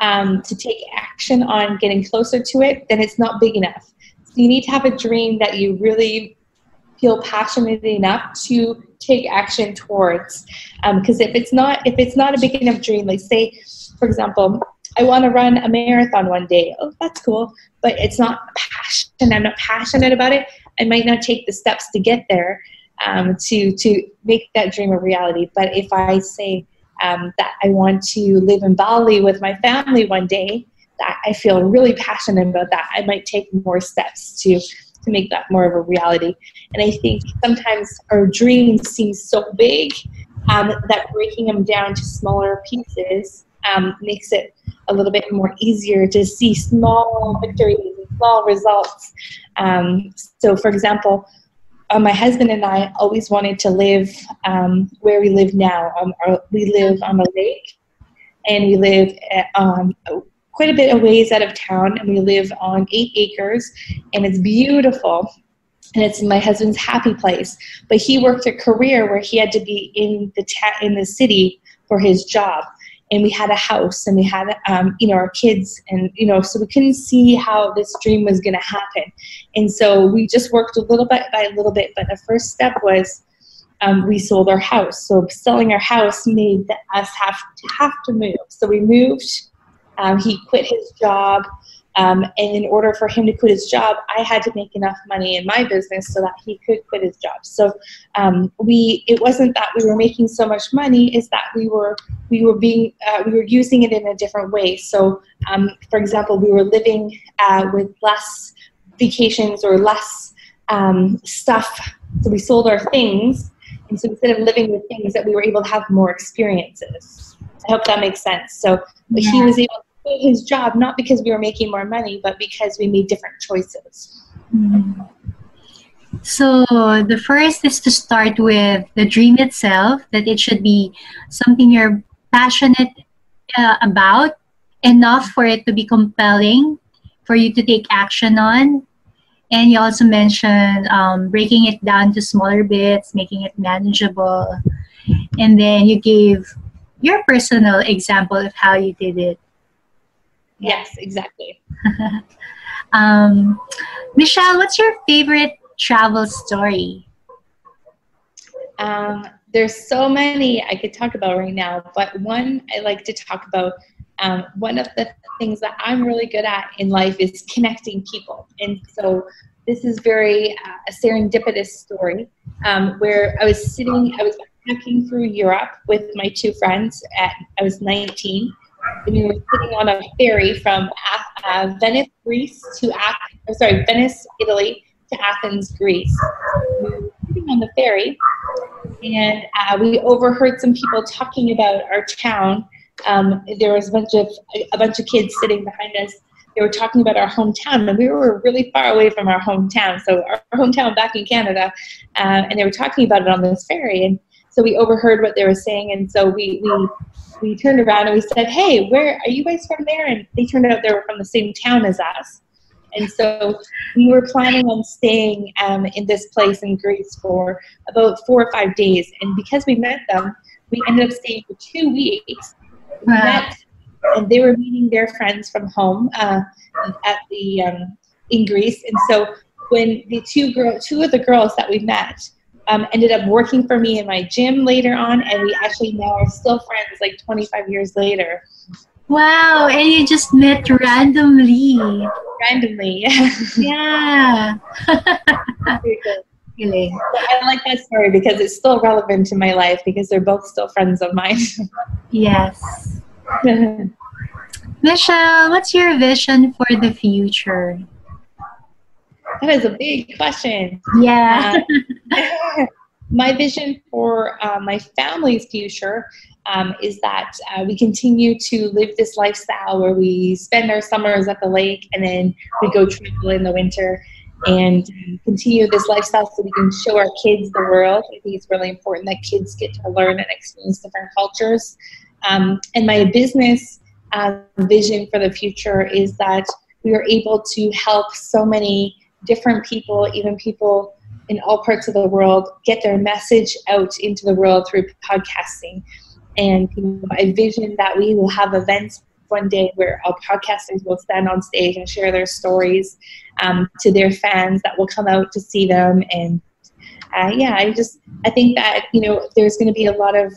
um, 0.00 0.42
to 0.42 0.54
take 0.54 0.76
action 0.96 1.42
on 1.42 1.78
getting 1.78 2.04
closer 2.04 2.42
to 2.42 2.60
it, 2.60 2.86
then 2.90 3.00
it's 3.00 3.18
not 3.18 3.40
big 3.40 3.56
enough. 3.56 3.92
So 4.24 4.32
you 4.34 4.48
need 4.48 4.64
to 4.64 4.70
have 4.70 4.84
a 4.84 4.94
dream 4.94 5.38
that 5.38 5.58
you 5.58 5.76
really 5.76 6.36
feel 6.98 7.22
passionate 7.22 7.84
enough 7.84 8.32
to 8.44 8.82
take 8.98 9.30
action 9.30 9.74
towards. 9.74 10.46
Because 10.82 11.20
um, 11.20 11.28
if 11.28 11.34
it's 11.34 11.52
not 11.52 11.86
if 11.86 11.94
it's 11.98 12.16
not 12.16 12.34
a 12.36 12.40
big 12.40 12.54
enough 12.56 12.82
dream, 12.82 13.06
like 13.06 13.20
say, 13.20 13.60
for 13.98 14.06
example, 14.06 14.60
I 14.98 15.02
want 15.02 15.24
to 15.24 15.30
run 15.30 15.58
a 15.58 15.68
marathon 15.68 16.26
one 16.26 16.46
day. 16.46 16.74
Oh, 16.78 16.92
that's 17.00 17.20
cool, 17.20 17.52
but 17.82 17.98
it's 17.98 18.18
not 18.18 18.40
passion. 18.56 19.32
I'm 19.32 19.42
not 19.42 19.56
passionate 19.56 20.12
about 20.12 20.32
it. 20.32 20.46
I 20.80 20.84
might 20.84 21.06
not 21.06 21.22
take 21.22 21.46
the 21.46 21.52
steps 21.52 21.90
to 21.92 22.00
get 22.00 22.26
there 22.28 22.62
um, 23.04 23.36
to 23.46 23.72
to 23.72 24.02
make 24.24 24.50
that 24.54 24.72
dream 24.72 24.92
a 24.92 24.98
reality. 24.98 25.50
But 25.54 25.76
if 25.76 25.92
I 25.92 26.18
say 26.18 26.66
um, 27.02 27.32
that 27.38 27.54
I 27.62 27.68
want 27.68 28.02
to 28.08 28.40
live 28.40 28.62
in 28.62 28.74
Bali 28.74 29.20
with 29.20 29.40
my 29.40 29.56
family 29.56 30.06
one 30.06 30.26
day, 30.26 30.66
that 30.98 31.20
I 31.24 31.32
feel 31.32 31.62
really 31.62 31.94
passionate 31.94 32.48
about 32.48 32.70
that, 32.70 32.88
I 32.94 33.02
might 33.02 33.26
take 33.26 33.52
more 33.64 33.80
steps 33.80 34.40
to 34.42 34.60
to 35.04 35.10
make 35.10 35.30
that 35.30 35.44
more 35.50 35.64
of 35.64 35.74
a 35.74 35.80
reality. 35.80 36.34
And 36.74 36.82
I 36.82 36.90
think 36.98 37.22
sometimes 37.44 37.96
our 38.10 38.26
dreams 38.26 38.90
seem 38.90 39.12
so 39.14 39.52
big 39.56 39.92
um, 40.48 40.68
that 40.88 41.06
breaking 41.12 41.46
them 41.46 41.64
down 41.64 41.94
to 41.94 42.04
smaller 42.04 42.62
pieces 42.68 43.46
um, 43.72 43.96
makes 44.00 44.32
it 44.32 44.54
a 44.88 44.94
little 44.94 45.12
bit 45.12 45.30
more 45.32 45.54
easier 45.58 46.06
to 46.06 46.24
see 46.24 46.54
small 46.54 47.38
victories 47.40 47.78
and 47.78 48.06
small 48.16 48.44
results. 48.44 49.12
Um, 49.56 50.12
so, 50.38 50.56
for 50.56 50.68
example, 50.68 51.26
uh, 51.90 51.98
my 51.98 52.12
husband 52.12 52.50
and 52.50 52.64
I 52.64 52.92
always 52.96 53.30
wanted 53.30 53.58
to 53.60 53.70
live 53.70 54.10
um, 54.44 54.90
where 55.00 55.20
we 55.20 55.30
live 55.30 55.54
now. 55.54 55.92
Um, 56.00 56.12
our, 56.26 56.42
we 56.50 56.72
live 56.72 57.02
on 57.02 57.20
a 57.20 57.24
lake, 57.34 57.78
and 58.46 58.64
we 58.66 58.76
live 58.76 59.16
at, 59.30 59.46
um, 59.54 59.94
quite 60.54 60.70
a 60.70 60.74
bit 60.74 60.94
of 60.94 61.02
ways 61.02 61.32
out 61.32 61.42
of 61.42 61.54
town, 61.54 61.98
and 61.98 62.08
we 62.08 62.20
live 62.20 62.52
on 62.60 62.86
eight 62.92 63.12
acres, 63.16 63.70
and 64.12 64.24
it's 64.24 64.38
beautiful. 64.38 65.32
And 65.94 66.02
it's 66.02 66.22
my 66.22 66.40
husband's 66.40 66.76
happy 66.76 67.14
place. 67.14 67.56
But 67.88 67.98
he 67.98 68.18
worked 68.18 68.46
a 68.46 68.52
career 68.52 69.08
where 69.08 69.20
he 69.20 69.36
had 69.36 69.52
to 69.52 69.60
be 69.60 69.92
in 69.94 70.32
the 70.34 70.44
ta- 70.44 70.78
in 70.82 70.96
the 70.96 71.06
city 71.06 71.60
for 71.86 72.00
his 72.00 72.24
job 72.24 72.64
and 73.10 73.22
we 73.22 73.30
had 73.30 73.50
a 73.50 73.56
house 73.56 74.06
and 74.06 74.16
we 74.16 74.22
had 74.22 74.56
um, 74.66 74.96
you 74.98 75.08
know 75.08 75.14
our 75.14 75.30
kids 75.30 75.80
and 75.88 76.10
you 76.14 76.26
know 76.26 76.40
so 76.40 76.58
we 76.60 76.66
couldn't 76.66 76.94
see 76.94 77.34
how 77.34 77.72
this 77.74 77.94
dream 78.02 78.24
was 78.24 78.40
going 78.40 78.54
to 78.54 78.64
happen 78.64 79.04
and 79.54 79.72
so 79.72 80.06
we 80.06 80.26
just 80.26 80.52
worked 80.52 80.76
a 80.76 80.82
little 80.82 81.06
bit 81.06 81.22
by 81.32 81.42
a 81.42 81.54
little 81.54 81.72
bit 81.72 81.92
but 81.96 82.06
the 82.08 82.18
first 82.26 82.50
step 82.50 82.74
was 82.82 83.22
um, 83.80 84.06
we 84.06 84.18
sold 84.18 84.48
our 84.48 84.58
house 84.58 85.06
so 85.06 85.26
selling 85.28 85.72
our 85.72 85.78
house 85.78 86.26
made 86.26 86.66
us 86.94 87.10
have 87.10 87.38
to 87.56 87.68
have 87.78 87.92
to 88.04 88.12
move 88.12 88.36
so 88.48 88.66
we 88.66 88.80
moved 88.80 89.50
um, 89.98 90.18
he 90.18 90.38
quit 90.48 90.66
his 90.66 90.92
job 91.00 91.44
um, 91.96 92.24
and 92.38 92.56
in 92.56 92.64
order 92.66 92.92
for 92.94 93.08
him 93.08 93.26
to 93.26 93.32
quit 93.32 93.52
his 93.52 93.66
job, 93.66 93.96
I 94.16 94.22
had 94.22 94.42
to 94.42 94.52
make 94.54 94.74
enough 94.74 94.96
money 95.06 95.36
in 95.36 95.46
my 95.46 95.64
business 95.64 96.12
so 96.12 96.20
that 96.20 96.34
he 96.44 96.58
could 96.66 96.86
quit 96.88 97.02
his 97.02 97.16
job. 97.16 97.36
So 97.42 97.72
um, 98.16 98.52
we, 98.58 99.04
it 99.06 99.20
wasn't 99.20 99.54
that 99.54 99.68
we 99.78 99.86
were 99.86 99.94
making 99.94 100.28
so 100.28 100.46
much 100.46 100.72
money; 100.72 101.14
is 101.16 101.28
that 101.28 101.44
we 101.54 101.68
were 101.68 101.96
we 102.30 102.44
were 102.44 102.56
being 102.56 102.92
uh, 103.06 103.22
we 103.24 103.32
were 103.32 103.44
using 103.44 103.84
it 103.84 103.92
in 103.92 104.06
a 104.08 104.14
different 104.14 104.50
way. 104.50 104.76
So, 104.76 105.22
um, 105.48 105.70
for 105.90 105.98
example, 105.98 106.38
we 106.38 106.50
were 106.50 106.64
living 106.64 107.16
uh, 107.38 107.66
with 107.72 107.94
less 108.02 108.54
vacations 108.98 109.64
or 109.64 109.78
less 109.78 110.34
um, 110.68 111.20
stuff. 111.24 111.80
So 112.22 112.30
we 112.30 112.38
sold 112.38 112.66
our 112.66 112.80
things, 112.90 113.52
and 113.88 114.00
so 114.00 114.10
instead 114.10 114.30
of 114.32 114.38
living 114.40 114.72
with 114.72 114.82
things, 114.88 115.12
that 115.12 115.24
we 115.24 115.32
were 115.32 115.44
able 115.44 115.62
to 115.62 115.68
have 115.68 115.88
more 115.90 116.10
experiences. 116.10 117.33
I 117.68 117.72
hope 117.72 117.84
that 117.84 118.00
makes 118.00 118.22
sense. 118.22 118.54
So 118.54 118.82
yeah. 119.10 119.30
he 119.30 119.42
was 119.42 119.58
able 119.58 119.84
to 120.04 120.10
do 120.10 120.28
his 120.28 120.42
job 120.42 120.74
not 120.74 120.96
because 120.96 121.22
we 121.22 121.30
were 121.30 121.38
making 121.38 121.70
more 121.70 121.84
money, 121.84 122.20
but 122.22 122.38
because 122.38 122.76
we 122.78 122.86
made 122.86 123.08
different 123.08 123.40
choices. 123.40 124.22
Mm-hmm. 124.54 125.00
So 126.22 126.64
the 127.02 127.18
first 127.18 127.64
is 127.64 127.80
to 127.80 127.90
start 127.90 128.38
with 128.38 128.86
the 128.94 129.06
dream 129.06 129.36
itself, 129.38 130.02
that 130.12 130.28
it 130.28 130.38
should 130.38 130.62
be 130.62 130.92
something 131.28 131.70
you're 131.70 132.02
passionate 132.32 132.88
uh, 133.58 133.76
about 133.82 134.36
enough 134.82 135.30
for 135.30 135.44
it 135.44 135.66
to 135.66 135.72
be 135.72 135.84
compelling 135.84 136.78
for 137.24 137.34
you 137.34 137.52
to 137.54 137.62
take 137.62 137.86
action 137.90 138.38
on. 138.38 138.86
And 139.50 139.70
you 139.70 139.78
also 139.78 140.04
mentioned 140.04 140.86
um, 140.88 141.30
breaking 141.30 141.66
it 141.66 141.84
down 141.84 142.12
to 142.14 142.22
smaller 142.22 142.64
bits, 142.64 143.14
making 143.14 143.42
it 143.42 143.58
manageable. 143.58 144.48
And 145.38 145.58
then 145.60 145.86
you 145.86 146.00
gave 146.00 146.46
your 147.04 147.22
personal 147.28 147.80
example 147.80 148.38
of 148.38 148.54
how 148.54 148.74
you 148.74 148.94
did 148.94 149.18
it. 149.18 149.38
Yes, 150.58 150.88
exactly. 150.96 151.60
um, 152.92 153.60
Michelle, 154.16 154.56
what's 154.56 154.78
your 154.78 154.94
favorite 155.06 155.52
travel 155.78 156.26
story? 156.26 157.06
Um, 158.78 159.28
there's 159.52 159.86
so 159.86 160.08
many 160.08 160.64
I 160.64 160.76
could 160.76 160.94
talk 160.94 161.14
about 161.14 161.36
right 161.36 161.52
now, 161.52 161.84
but 161.94 162.18
one 162.20 162.62
I 162.74 162.80
like 162.80 163.04
to 163.04 163.12
talk 163.12 163.46
about. 163.48 163.74
Um, 164.20 164.46
one 164.56 164.78
of 164.78 164.88
the 164.96 165.08
things 165.38 165.60
that 165.60 165.76
I'm 165.80 166.04
really 166.04 166.26
good 166.26 166.44
at 166.44 166.70
in 166.78 166.88
life 166.88 167.16
is 167.18 167.44
connecting 167.52 168.04
people, 168.10 168.48
and 168.60 168.80
so 168.88 169.26
this 169.66 169.84
is 169.84 169.98
very 169.98 170.52
uh, 170.52 170.76
a 170.88 170.92
serendipitous 170.92 171.66
story 171.66 172.28
um, 172.64 172.98
where 172.98 173.36
I 173.40 173.44
was 173.44 173.74
sitting, 173.74 174.14
I 174.18 174.22
was 174.22 174.36
backpacking 174.68 175.08
through 175.08 175.24
Europe 175.24 175.70
with 175.88 176.10
my 176.14 176.32
two 176.34 176.52
friends. 176.54 177.02
At 177.18 177.32
I 177.58 177.64
was 177.64 177.80
19, 177.80 178.52
and 179.06 179.14
we 179.14 179.24
were 179.24 179.34
sitting 179.52 179.74
on 179.76 179.88
a 179.88 180.00
ferry 180.18 180.58
from 180.58 180.90
uh, 181.44 181.74
Venice, 181.80 182.08
Greece 182.24 182.62
to 182.80 182.92
Athens, 182.92 183.40
oh, 183.48 183.54
sorry, 183.54 183.84
Venice, 183.86 184.26
Italy 184.40 184.84
to 185.12 185.18
Athens, 185.20 185.72
Greece. 185.76 186.16
We 186.82 186.90
were 186.90 187.10
sitting 187.28 187.48
on 187.50 187.60
the 187.60 187.68
ferry 187.76 188.18
and 189.02 189.44
uh, 189.58 189.78
we 189.78 189.98
overheard 190.00 190.60
some 190.60 190.74
people 190.74 191.02
talking 191.04 191.52
about 191.52 191.82
our 191.84 192.04
town. 192.04 192.66
Um, 193.06 193.44
there 193.58 193.74
was 193.74 193.88
a 193.88 193.92
bunch 193.92 194.14
of 194.14 194.28
a 194.72 194.78
bunch 194.78 194.98
of 194.98 195.06
kids 195.06 195.34
sitting 195.40 195.64
behind 195.64 195.94
us. 195.96 196.14
They 196.54 196.62
were 196.62 196.70
talking 196.70 197.00
about 197.00 197.16
our 197.16 197.28
hometown, 197.28 197.88
and 197.88 197.98
we 197.98 198.08
were 198.08 198.40
really 198.44 198.70
far 198.72 198.92
away 198.92 199.10
from 199.10 199.26
our 199.26 199.40
hometown. 199.40 200.00
So 200.00 200.22
our, 200.28 200.40
our 200.52 200.58
hometown 200.58 200.94
back 200.94 201.16
in 201.16 201.26
Canada, 201.26 201.72
uh, 202.16 202.46
and 202.48 202.58
they 202.58 202.64
were 202.64 202.70
talking 202.70 203.04
about 203.04 203.22
it 203.22 203.28
on 203.28 203.42
this 203.42 203.66
ferry. 203.66 204.04
And 204.04 204.20
so 204.54 204.62
we 204.62 204.76
overheard 204.76 205.20
what 205.20 205.34
they 205.34 205.44
were 205.44 205.54
saying, 205.54 205.90
and 205.92 206.10
so 206.10 206.28
we 206.28 206.60
we 206.62 206.88
we 207.42 207.56
turned 207.56 207.80
around 207.80 208.06
and 208.06 208.14
we 208.14 208.20
said, 208.20 208.46
"Hey, 208.46 208.88
where 208.88 209.20
are 209.26 209.30
you 209.30 209.42
guys 209.42 209.66
from 209.66 209.84
there?" 209.84 210.06
And 210.06 210.26
they 210.36 210.46
turned 210.46 210.64
out 210.66 210.82
they 210.82 210.92
were 210.92 211.04
from 211.06 211.18
the 211.18 211.24
same 211.24 211.52
town 211.52 211.84
as 211.84 211.98
us. 211.98 212.40
And 212.96 213.10
so 213.10 213.58
we 213.96 214.06
were 214.12 214.22
planning 214.30 214.66
on 214.66 214.84
staying 214.84 215.52
um, 215.60 215.84
in 215.86 216.06
this 216.06 216.26
place 216.28 216.62
in 216.62 216.76
Greece 216.76 217.16
for 217.20 217.60
about 217.88 218.18
four 218.24 218.44
or 218.44 218.52
five 218.52 218.76
days. 218.76 219.10
And 219.20 219.34
because 219.34 219.66
we 219.66 219.74
met 219.74 219.98
them, 220.08 220.36
we 220.70 220.80
ended 220.86 221.10
up 221.10 221.16
staying 221.16 221.42
for 221.48 221.56
two 221.58 221.90
weeks. 221.90 222.54
We 223.04 223.12
Wow. 223.12 223.24
met, 223.24 223.56
and 224.16 224.28
they 224.28 224.38
were 224.38 224.56
meeting 224.56 224.88
their 224.88 225.08
friends 225.08 225.50
from 225.50 225.66
home 225.68 226.08
uh, 226.14 226.42
at 227.04 227.18
the 227.30 227.62
um, 227.62 227.98
in 228.30 228.44
Greece. 228.44 228.84
And 228.84 228.96
so 229.10 229.34
when 229.70 230.04
the 230.08 230.22
two 230.30 230.54
girl, 230.54 230.78
two 230.78 231.02
of 231.02 231.10
the 231.10 231.18
girls 231.18 231.56
that 231.56 231.68
we 231.68 231.80
met 231.80 232.20
um, 232.68 232.86
ended 232.92 233.10
up 233.10 233.26
working 233.28 233.66
for 233.66 233.78
me 233.78 233.98
in 233.98 234.06
my 234.06 234.22
gym 234.22 234.64
later 234.64 234.94
on, 234.94 235.22
and 235.22 235.42
we 235.42 235.56
actually 235.62 235.92
now 235.92 236.12
are 236.14 236.28
still 236.28 236.58
friends, 236.60 237.00
like 237.00 237.18
25 237.24 237.68
years 237.68 237.94
later, 237.96 238.42
Wow, 239.08 239.68
and 239.70 239.86
you 239.86 240.06
just 240.06 240.32
met 240.32 240.68
randomly. 240.70 242.08
randomly. 242.40 243.06
Yeah. 243.56 244.54
Good. 245.82 246.22
Galing. 246.56 246.98
I 247.14 247.44
like 247.44 247.60
that 247.66 247.80
story 247.80 248.10
because 248.10 248.40
it's 248.40 248.56
still 248.56 248.80
relevant 248.80 249.32
in 249.32 249.38
my 249.38 249.52
life 249.54 249.82
because 249.84 250.08
they're 250.08 250.20
both 250.20 250.46
still 250.46 250.68
friends 250.68 251.02
of 251.02 251.12
mine. 251.12 251.38
Yes. 252.12 253.00
Michelle, 254.82 255.50
what's 255.50 255.74
your 255.74 255.98
vision 255.98 256.52
for 256.52 256.66
the 256.80 256.92
future? 256.92 257.80
That 259.46 259.58
is 259.58 259.64
a 259.64 259.76
big 259.78 260.16
question. 260.16 260.80
Yeah. 261.00 261.58
Uh, 262.12 262.66
my 263.10 263.32
vision 263.32 263.80
for 263.90 264.42
uh, 264.44 264.58
my 264.60 264.78
family's 264.78 265.46
future 265.46 266.06
um, 266.46 266.74
is 266.82 267.00
that 267.00 267.32
uh, 267.54 267.64
we 267.64 267.76
continue 267.76 268.38
to 268.38 268.68
live 268.68 268.96
this 268.96 269.16
lifestyle 269.16 269.80
where 269.80 269.94
we 269.94 270.34
spend 270.34 270.70
our 270.70 270.80
summers 270.80 271.28
at 271.28 271.40
the 271.40 271.48
lake 271.48 271.88
and 271.92 272.04
then 272.04 272.34
we 272.60 272.70
go 272.70 272.86
travel 272.86 273.30
in 273.30 273.42
the 273.42 273.52
winter 273.52 274.04
and 274.46 274.86
continue 275.24 275.66
this 275.68 275.86
lifestyle 275.86 276.26
so 276.26 276.42
we 276.42 276.50
can 276.52 276.70
show 276.84 276.98
our 276.98 277.08
kids 277.22 277.50
the 277.52 277.60
world. 277.60 278.04
I 278.08 278.20
think 278.20 278.36
it's 278.36 278.48
really 278.50 278.68
important 278.68 279.06
that 279.06 279.22
kids 279.22 279.54
get 279.54 279.72
to 279.74 279.88
learn 279.88 280.18
and 280.18 280.26
experience 280.28 280.80
different 280.80 281.08
cultures. 281.16 281.78
Um, 282.28 282.60
and 282.74 282.86
my 282.86 283.04
business 283.04 283.80
uh, 284.12 284.40
vision 284.58 285.06
for 285.10 285.18
the 285.18 285.30
future 285.30 285.82
is 285.82 286.16
that 286.18 286.46
we 286.82 286.94
are 286.94 287.04
able 287.08 287.42
to 287.52 287.70
help 287.72 288.14
so 288.14 288.44
many 288.44 288.96
different 289.24 289.64
people, 289.64 290.08
even 290.12 290.36
people 290.36 290.94
in 291.28 291.40
all 291.40 291.62
parts 291.64 291.88
of 291.88 291.94
the 291.94 292.06
world, 292.06 292.48
get 292.64 292.82
their 292.82 292.98
message 292.98 293.56
out 293.68 293.98
into 293.98 294.26
the 294.26 294.34
world 294.34 294.66
through 294.68 294.86
podcasting. 295.08 295.82
And 296.36 296.68
you 296.76 296.82
know, 296.82 297.08
I 297.12 297.32
vision 297.32 297.74
that 297.78 297.96
we 297.96 298.14
will 298.14 298.28
have 298.28 298.54
events 298.54 299.02
one 299.28 299.48
day 299.48 299.72
where 299.76 300.00
our 300.04 300.16
podcasters 300.18 300.84
will 300.84 300.98
stand 300.98 301.28
on 301.28 301.42
stage 301.42 301.76
and 301.76 301.88
share 301.88 302.12
their 302.12 302.26
stories 302.26 302.98
um, 303.42 303.68
to 303.80 303.92
their 303.92 304.10
fans 304.10 304.60
that 304.62 304.78
will 304.78 304.86
come 304.86 305.06
out 305.06 305.32
to 305.32 305.40
see 305.40 305.66
them. 305.66 306.02
And 306.10 306.40
uh, 307.16 307.30
yeah, 307.34 307.54
I 307.56 307.72
just 307.72 307.98
I 308.24 308.30
think 308.30 308.56
that 308.56 308.86
you 308.92 309.00
know 309.00 309.28
there's 309.36 309.56
going 309.56 309.68
to 309.68 309.72
be 309.72 309.86
a 309.86 309.92
lot 309.92 310.16
of 310.16 310.32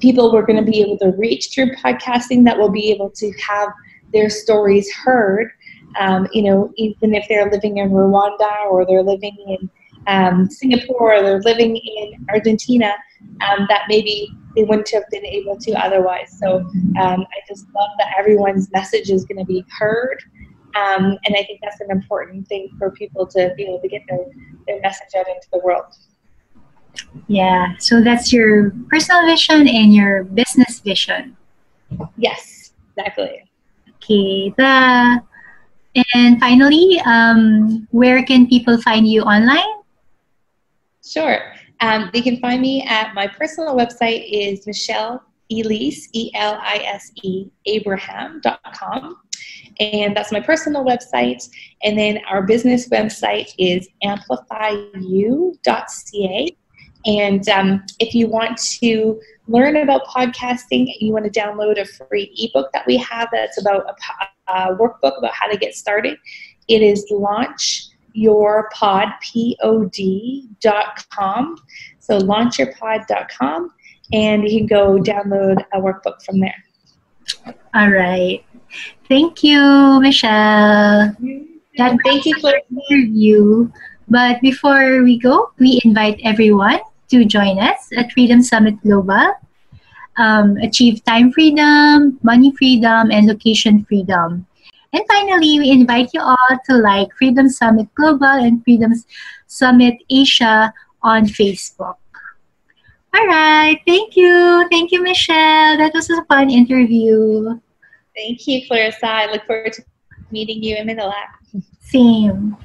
people 0.00 0.32
we're 0.32 0.46
going 0.46 0.62
to 0.62 0.70
be 0.70 0.80
able 0.80 0.98
to 0.98 1.12
reach 1.16 1.50
through 1.52 1.74
podcasting 1.76 2.44
that 2.44 2.58
will 2.58 2.70
be 2.70 2.90
able 2.90 3.10
to 3.10 3.32
have 3.48 3.68
their 4.12 4.28
stories 4.28 4.92
heard. 4.92 5.50
Um, 5.98 6.26
you 6.32 6.42
know, 6.42 6.72
even 6.76 7.14
if 7.14 7.26
they're 7.28 7.50
living 7.50 7.78
in 7.78 7.90
Rwanda 7.90 8.66
or 8.70 8.86
they're 8.86 9.02
living 9.02 9.36
in 9.46 9.70
um, 10.06 10.50
Singapore 10.50 11.14
or 11.14 11.22
they're 11.22 11.40
living 11.40 11.76
in 11.76 12.26
Argentina, 12.30 12.94
um, 13.48 13.66
that 13.68 13.84
maybe 13.88 14.30
they 14.56 14.64
wouldn't 14.64 14.90
have 14.90 15.04
been 15.10 15.24
able 15.24 15.56
to 15.56 15.72
otherwise. 15.72 16.36
So 16.38 16.58
um, 17.00 17.20
I 17.20 17.40
just 17.48 17.66
love 17.74 17.90
that 17.98 18.14
everyone's 18.18 18.70
message 18.72 19.10
is 19.10 19.24
going 19.24 19.38
to 19.38 19.44
be 19.44 19.64
heard. 19.78 20.22
Um, 20.74 21.18
and 21.26 21.36
I 21.36 21.44
think 21.44 21.60
that's 21.62 21.80
an 21.80 21.90
important 21.90 22.48
thing 22.48 22.70
for 22.78 22.90
people 22.90 23.26
to 23.28 23.52
be 23.56 23.64
able 23.64 23.80
to 23.80 23.88
get 23.88 24.02
their, 24.08 24.24
their 24.66 24.80
message 24.80 25.14
out 25.16 25.26
into 25.28 25.46
the 25.52 25.60
world. 25.62 25.84
Yeah. 27.26 27.74
So 27.78 28.02
that's 28.02 28.32
your 28.32 28.72
personal 28.88 29.26
vision 29.26 29.68
and 29.68 29.94
your 29.94 30.24
business 30.24 30.80
vision. 30.80 31.36
Yes, 32.16 32.72
exactly. 32.96 33.50
Okay. 33.96 34.52
The 34.56 35.22
and 36.14 36.40
finally, 36.40 37.00
um, 37.04 37.86
where 37.90 38.22
can 38.24 38.46
people 38.46 38.80
find 38.80 39.06
you 39.06 39.22
online? 39.22 39.82
Sure. 41.04 41.52
Um, 41.80 42.10
they 42.12 42.22
can 42.22 42.38
find 42.38 42.62
me 42.62 42.84
at 42.88 43.14
my 43.14 43.26
personal 43.26 43.74
website 43.74 44.26
is 44.30 44.66
Michelle 44.66 45.22
Elise, 45.50 46.08
E 46.12 46.30
L 46.34 46.58
I 46.62 46.76
S 46.86 47.10
E, 47.22 47.48
Abraham.com. 47.66 49.16
And 49.80 50.16
that's 50.16 50.30
my 50.32 50.40
personal 50.40 50.84
website. 50.84 51.48
And 51.82 51.98
then 51.98 52.20
our 52.28 52.42
business 52.42 52.88
website 52.88 53.52
is 53.58 53.88
amplifyu.ca. 54.04 55.56
And 57.04 57.48
um, 57.48 57.82
if 57.98 58.14
you 58.14 58.28
want 58.28 58.58
to 58.80 59.20
learn 59.48 59.76
about 59.76 60.06
podcasting, 60.06 60.86
you 61.00 61.12
want 61.12 61.24
to 61.24 61.40
download 61.40 61.80
a 61.80 61.84
free 61.84 62.32
ebook 62.38 62.70
that 62.72 62.86
we 62.86 62.96
have 62.98 63.28
that's 63.32 63.60
about 63.60 63.84
a, 63.90 63.94
po- 64.52 64.70
a 64.70 64.76
workbook 64.76 65.18
about 65.18 65.32
how 65.32 65.48
to 65.48 65.56
get 65.56 65.74
started. 65.74 66.18
It 66.68 66.82
is 66.82 67.04
launchyourpod, 67.10 69.12
P-O-D 69.20 70.48
dot 70.60 71.04
com. 71.10 71.56
So 71.98 72.18
launchyourpod.com, 72.18 73.70
and 74.12 74.48
you 74.48 74.58
can 74.58 74.66
go 74.66 74.98
download 74.98 75.64
a 75.72 75.80
workbook 75.80 76.22
from 76.22 76.40
there. 76.40 76.54
All 77.74 77.90
right. 77.90 78.44
Thank 79.08 79.42
you, 79.42 80.00
Michelle. 80.00 81.16
That 81.78 81.98
Thank 82.04 82.26
you, 82.26 82.34
Claire. 82.36 82.60
interview. 82.90 83.70
But 84.08 84.40
before 84.42 85.02
we 85.02 85.18
go, 85.18 85.52
we 85.58 85.80
invite 85.84 86.20
everyone 86.24 86.80
to 87.10 87.24
join 87.24 87.58
us 87.58 87.88
at 87.96 88.12
Freedom 88.12 88.42
Summit 88.42 88.80
Global. 88.82 89.32
Um, 90.18 90.56
achieve 90.58 91.02
time 91.04 91.32
freedom, 91.32 92.18
money 92.22 92.52
freedom, 92.56 93.10
and 93.10 93.26
location 93.26 93.84
freedom. 93.84 94.46
And 94.92 95.02
finally, 95.08 95.58
we 95.58 95.70
invite 95.70 96.10
you 96.12 96.20
all 96.20 96.52
to 96.66 96.76
like 96.76 97.08
Freedom 97.16 97.48
Summit 97.48 97.88
Global 97.94 98.26
and 98.26 98.62
Freedom 98.62 98.92
Summit 99.46 99.96
Asia 100.10 100.72
on 101.02 101.24
Facebook. 101.24 101.96
All 103.14 103.26
right. 103.26 103.80
Thank 103.86 104.16
you. 104.16 104.66
Thank 104.70 104.92
you, 104.92 105.02
Michelle. 105.02 105.76
That 105.78 105.92
was 105.94 106.08
a 106.10 106.24
fun 106.24 106.50
interview. 106.50 107.58
Thank 108.16 108.46
you, 108.46 108.66
Clarissa. 108.66 109.06
I 109.06 109.32
look 109.32 109.44
forward 109.46 109.72
to 109.74 109.82
meeting 110.30 110.62
you 110.62 110.76
in 110.76 110.86
Manila. 110.86 111.14
Same. 111.80 112.56